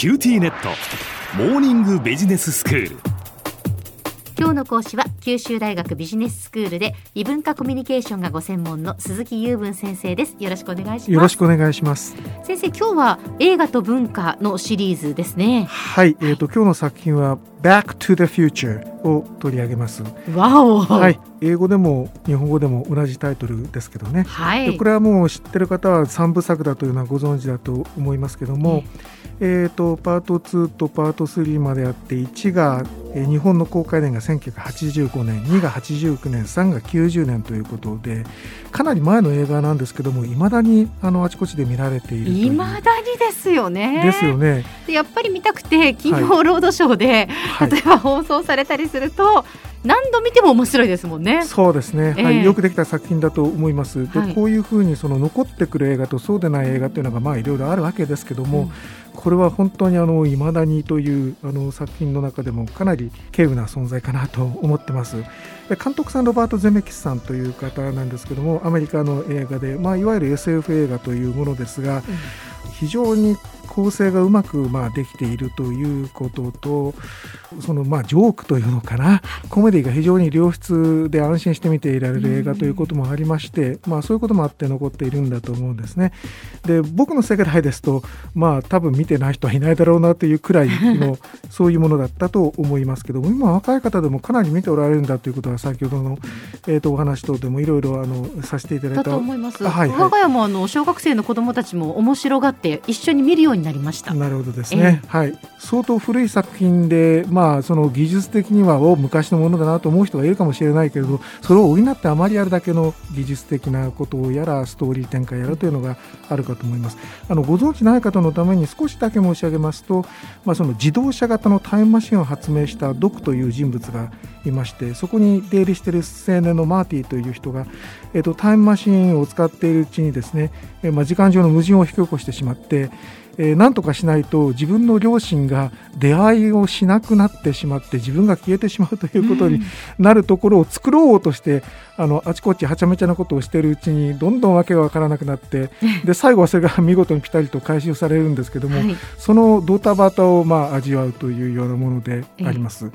[0.00, 0.70] QTnet。
[1.36, 2.96] モーニングビジネススクール。
[4.38, 10.36] 今日の講師は九州大学ビジネススクールで異文化コミュニケーションがご専門の鈴木右文先生です。
[10.38, 11.12] よろしくお願いします。
[11.12, 12.16] よろしくお願いします。
[12.44, 15.66] 先生今日は映画と文化のシリーズですね。
[15.68, 20.02] はいえっ、ー、と今日の作品は Back to the Future を取り上げます。
[20.34, 20.80] わお。
[20.80, 29.19] はい英語でも日本語でも同じタイトルですけどね、はい、これはもう知ってる方は三部作だというのはご存知だと思いますけども、えー
[29.70, 32.84] と、パート2とパート3まであって1が、
[33.14, 38.24] えー、日本の公開年が1985年2が89年3が90年ということで
[38.70, 44.02] かなり前の映画なんですけどもいまだにあのあちこちで見られているいまだにですよね。
[44.04, 44.64] ですよね。
[44.86, 49.44] やっぱり見たくて金曜ロードショーで、はい、例えば放送されたりすると、
[49.84, 51.44] 何度見ても面白いですもんね。
[51.44, 54.10] そうですね、えー、はい、よくできた作品だと思います。
[54.12, 58.70] で、はい、こういうふうにその残ってくる映画とそうでない映画っていうのがまあいろいろあるわけですけども、うん、
[59.14, 65.16] これは本当にあの未だにというあの作品の中でもかなり稀有な存在かなと思ってます。
[65.70, 72.02] で監督さんロバート・ゼメキスさんという方なんですけども、アメリカの映画でまあいわゆる SF 映画というものですが、うん、
[72.80, 73.36] 非常に
[73.68, 76.94] 構成がうまくまあできているということと
[77.60, 86.12] そのまあジョークというのかなコメディが非常に良質で安心して見ていられる映画ということもありまして、まあ、そういうこともあって残っているんだと思うんですね。
[86.64, 88.02] で僕の世界ですと
[88.34, 91.18] まあ多分見てない人はいないだろうなというくらいの
[91.50, 96.18] そういうものだったと思いますけども今若い方でもかなり見ておられるんだということは先ほどの、
[96.66, 99.04] えー、とお話等でもいろいろあのさせていただいた。
[99.04, 99.62] と思います。
[99.62, 104.14] はいはい、我が家もあの小学生の子どもたちも面白がって一緒に見るようになりました。
[104.14, 105.38] なるほどですね、えー、はい。
[105.58, 115.96] 相当古い作品でまあその技術的にはお昔のものだなと思う人がいるかもしれないけれどそれを補ってあまりあるだけの技術的なことをやらストーリー展開やらというのが
[116.28, 116.96] あるかと思います。
[117.28, 120.04] あのご存知ない方のために少しだけ申し上げますと、
[120.44, 124.10] まあ、その自動車型のタイムマシンを発明したドクという人物が
[124.44, 127.66] いましてそこに出入りしている青年のマーティという人が、
[128.14, 130.50] えーと、タイムマシンを使っているうちにですね、
[130.82, 132.59] えー、まあ、時間上の矛盾を引き起こしてしまって
[133.42, 139.60] えー、何とかしないと自分の両親が出会いをしなくなってしまって自分が消えてしまうということに
[139.98, 141.62] なるところを作ろうとして、
[141.96, 145.70] あのあちこちはちゃめちゃなことをしているうちにどんどん訳が分からなくなって
[146.04, 152.88] で最後はそれが見事にピタリと回収されるんですけども、はい、そのドタバタをまあ味わうというようなものであります。
[152.88, 152.92] ス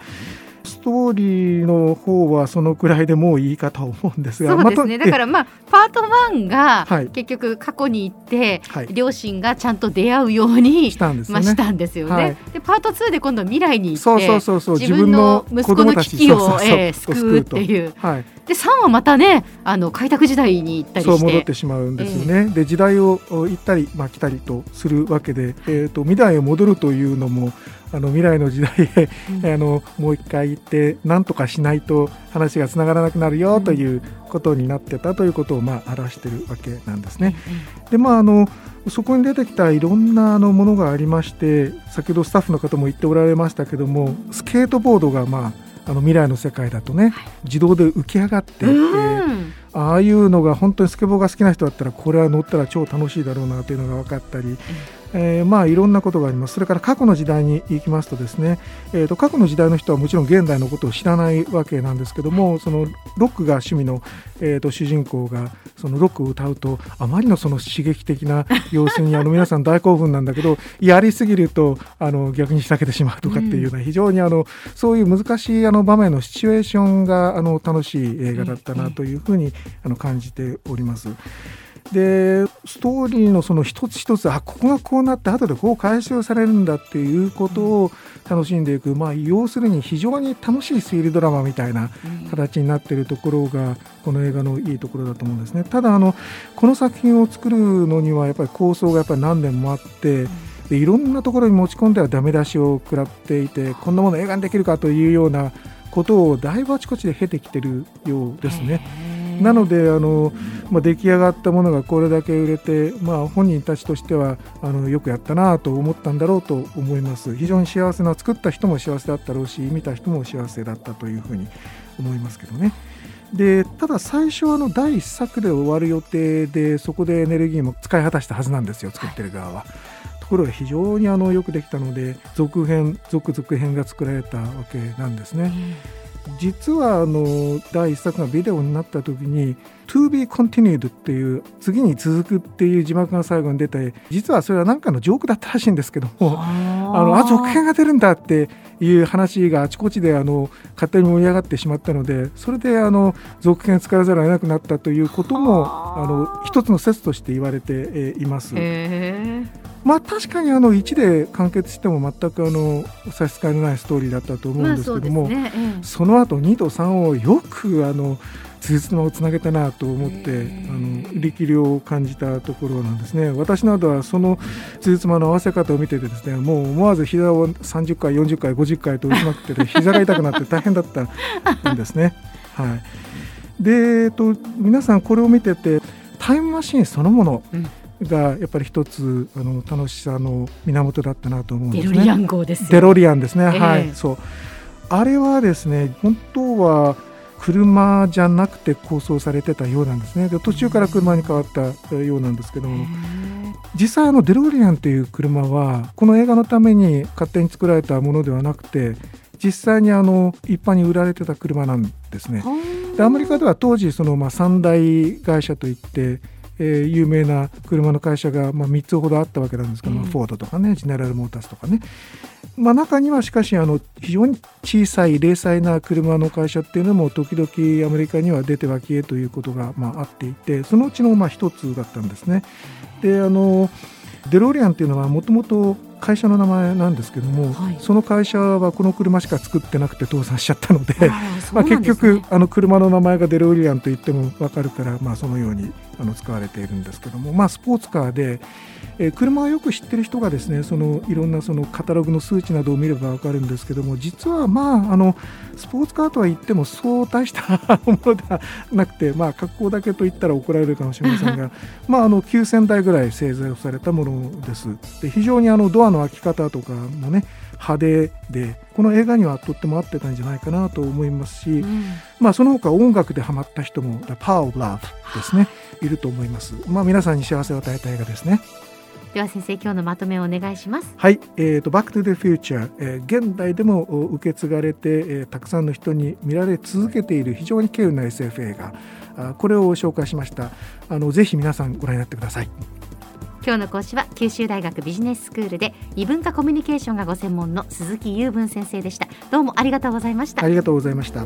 [0.85, 17.91] トーリーの方はそのくらいでもういいかと思うんですがそうですね、だからまあパート1が結局過去に行って、はい、両親がちゃんと出会うようにしたんですよね,、まあ、したんですよね、はい、でパート2で今度未来に行ってそうそうそうそう自分の息子の危機をえ救うっていう。
[17.97, 21.17] はいで3はまたねあの開拓時代に行ったりして。
[21.17, 27.51] そう戻ってしまうんですよね、えー、で時代を行ったり、まあ、来たりとするわけで、えーと未来へ戻るというのも
[27.95, 37.35] あの未来の時代へ、うん、 あのもう一回行って何とかしないと話がつながらなくなるよということになってたということをまあ表しているわけなんですね。
[37.91, 38.49] でまああの
[38.89, 47.13] そこに出てきたいろんなあのものがありまして先ほどスタッフの方も言っておられましたけどもスケートボードがまああの未来の世界だとね、
[47.43, 54.57] 自動で浮き上がって、えー、ああいうのが本当にスケボーが好きな人だったらこれは乗ったら超楽しいだろうなというのが分かったり、
[55.17, 58.59] えー、まあいろんなことがありますそれから過去の時代に行きますとですね、
[58.93, 62.85] えー、と過去の時代の人はもちろん現代のことを知らないわけなんですけどもその
[63.17, 64.03] ロックが趣味の、
[64.41, 81.07] えー、と主人公がそのロックを歌うとあまりのその刺激的な 様子にあの皆さん大興奮なんだけどやりすぎるとあの逆にしらけてしまうとかっていうような非常にあのそういう難しいあの場面のシチュエーションがあの楽しい映画だったなというふうにあの感じております。
[81.91, 87.91] でストーリーのその一つ一つあここがこうなって後でこう回収されるんだっていうことを
[88.29, 91.91] 楽しんでいく、まあ、要するに非常に楽しい推理ドラマみたいな
[92.31, 95.63] 形になっているところがこの映画のいいところだと思うんですね。
[95.63, 96.15] ただあの
[96.55, 97.57] この作品を作る
[97.87, 100.27] のにはやっぱり構想がやっぱり何年もあって
[100.69, 105.51] でいろんなところに持ち込んではダメ出しを食らっていてこんなもの映画にできるかというような
[105.91, 109.14] ことをだいぶあちこちで経てきてるようですね。
[109.41, 110.33] なのであの、
[110.71, 121.47] まあ、出来上がったものがこれだけ売れて、まあ、本人たちとしてはあのよくやったなと思ったんだろうと思います非常に幸せな作った人も幸せだったろうし見た人も幸せだったというふうに
[121.99, 122.73] 思いますけどね。
[123.33, 129.65] でただ最初はの第1作で終わる予定でそこでエネルギーも使い果たしたはずなんですよ作ってる側は。
[130.21, 135.51] ところが非常にあのよくできたので続編続々編が作られたわけなんですね。
[136.39, 139.55] 実はあの第1作がビデオになった時に
[139.87, 148.49] 「To be continued」っていう次に続くっていう字幕が最後に出て実はそれは何かのジョークだったらしいんですけどもああのあ続編が出るんだって
[148.79, 158.55] いう話があちこちであの勝手に盛り上がってしまったのでそれであの続編使わざるを得なくなったということもあの一つの説として言われています。
[159.85, 168.17] まあ確かにあの1で完結しても全くあの差し支えのないストーリーだったと思うんですけども、まあそ、ねうん、その後2と3をよくあの
[168.61, 173.29] つじつまをつなげたなと思ってあの力量を感じたところなんですね。
[173.29, 174.39] 私などはその
[174.81, 180.85] つじつまの合わせ方を見ててですねもう思わず膝を30回40回50回と打ちまくってて膝が痛くなって大変だっ
[181.63, 182.15] たんですね。
[182.55, 182.79] は
[183.59, 185.79] い、で、えっと、皆さんこれを見てて
[186.17, 187.67] タイムマシンそのもの、うん
[188.01, 191.93] がやっぱり一つあの楽しさの源だったなと思うんですね。
[191.93, 193.45] デロリアン号ですデロリアンですね。
[193.45, 194.17] えー、はい、そう。
[194.89, 196.95] あれはですね、本当は
[197.39, 200.29] 車じゃなくて構想されてたようなんですね。
[200.29, 202.85] で途中から車に変わったようなんですけども。
[203.75, 208.95] 実際あのデロリアンという車はこの映画のために勝手に作られたものではなくて
[209.43, 212.41] 実際にあの一般に売られてた車なんですね。
[212.95, 216.21] でアメリカでは当時そのまあ三大会社といって
[216.59, 221.79] えー、有名な車の会社が、まあ、3つほどあったわけなんですけど、うん、フォードとかねジェネラル・モータースとかね、
[222.57, 232.43] まあ、中にはしかしあの非常に小さい零細な車の会社っていうのも時々アメリカには出ては消えということが、まあ、あっていてそのうちのまあ一つだったんですね。
[233.01, 233.69] であの
[234.29, 241.09] デロリアンっていうのはもともと会社の名前なんですけども、はい、その会社はこの車しか作ってなくて倒産しちゃったので、ね、
[241.53, 248.39] まあ結局あの車の名前がデロリアンと言っても分かるから、まあ、そのようにあの使われているんですけども、まあ、スポーツカーで、
[248.99, 255.15] えー、車をよく知ってる人がですねそのいろんなそのカタログの数値などを見れば分かるんですけども実はまああの
[255.55, 261.51] スポーツカーとは言ってもそう大したものではなくて、まあ、格好だけと言ったら怒られるかもしれませんが
[261.87, 264.67] まああの9000台ぐらい製造されたものです。
[265.01, 271.85] で非常にあのドアの開き方とかもね派手でこの映画にはとっても合ってたんじゃないかなと思いますし、うん、
[272.19, 274.79] まあ、その他音楽でハマった人も「The Power of Love」
[275.15, 275.47] ですね。
[275.81, 278.39] いると思います、まあ、皆さんに幸せを与えた映画ですね。
[279.13, 280.93] では先生今日のまとめをお願いします。
[280.97, 288.73] はい、えーと、バックトゥデフューチャー、えー、現代でも受け継がれて、えー、たくさんの人に見られ続けている非常に稀有な SF 映画。
[289.17, 290.51] あこれを紹介しました。
[290.89, 292.49] あのぜひ皆さんご覧になってください。
[293.45, 299.07] 今日の講師は九州大学ビジネススクールで異文化コミュニケーションがご専門の鈴木右文先生でした。
[299.31, 300.43] どうもありがとうございました。
[300.43, 301.25] ありがとうございました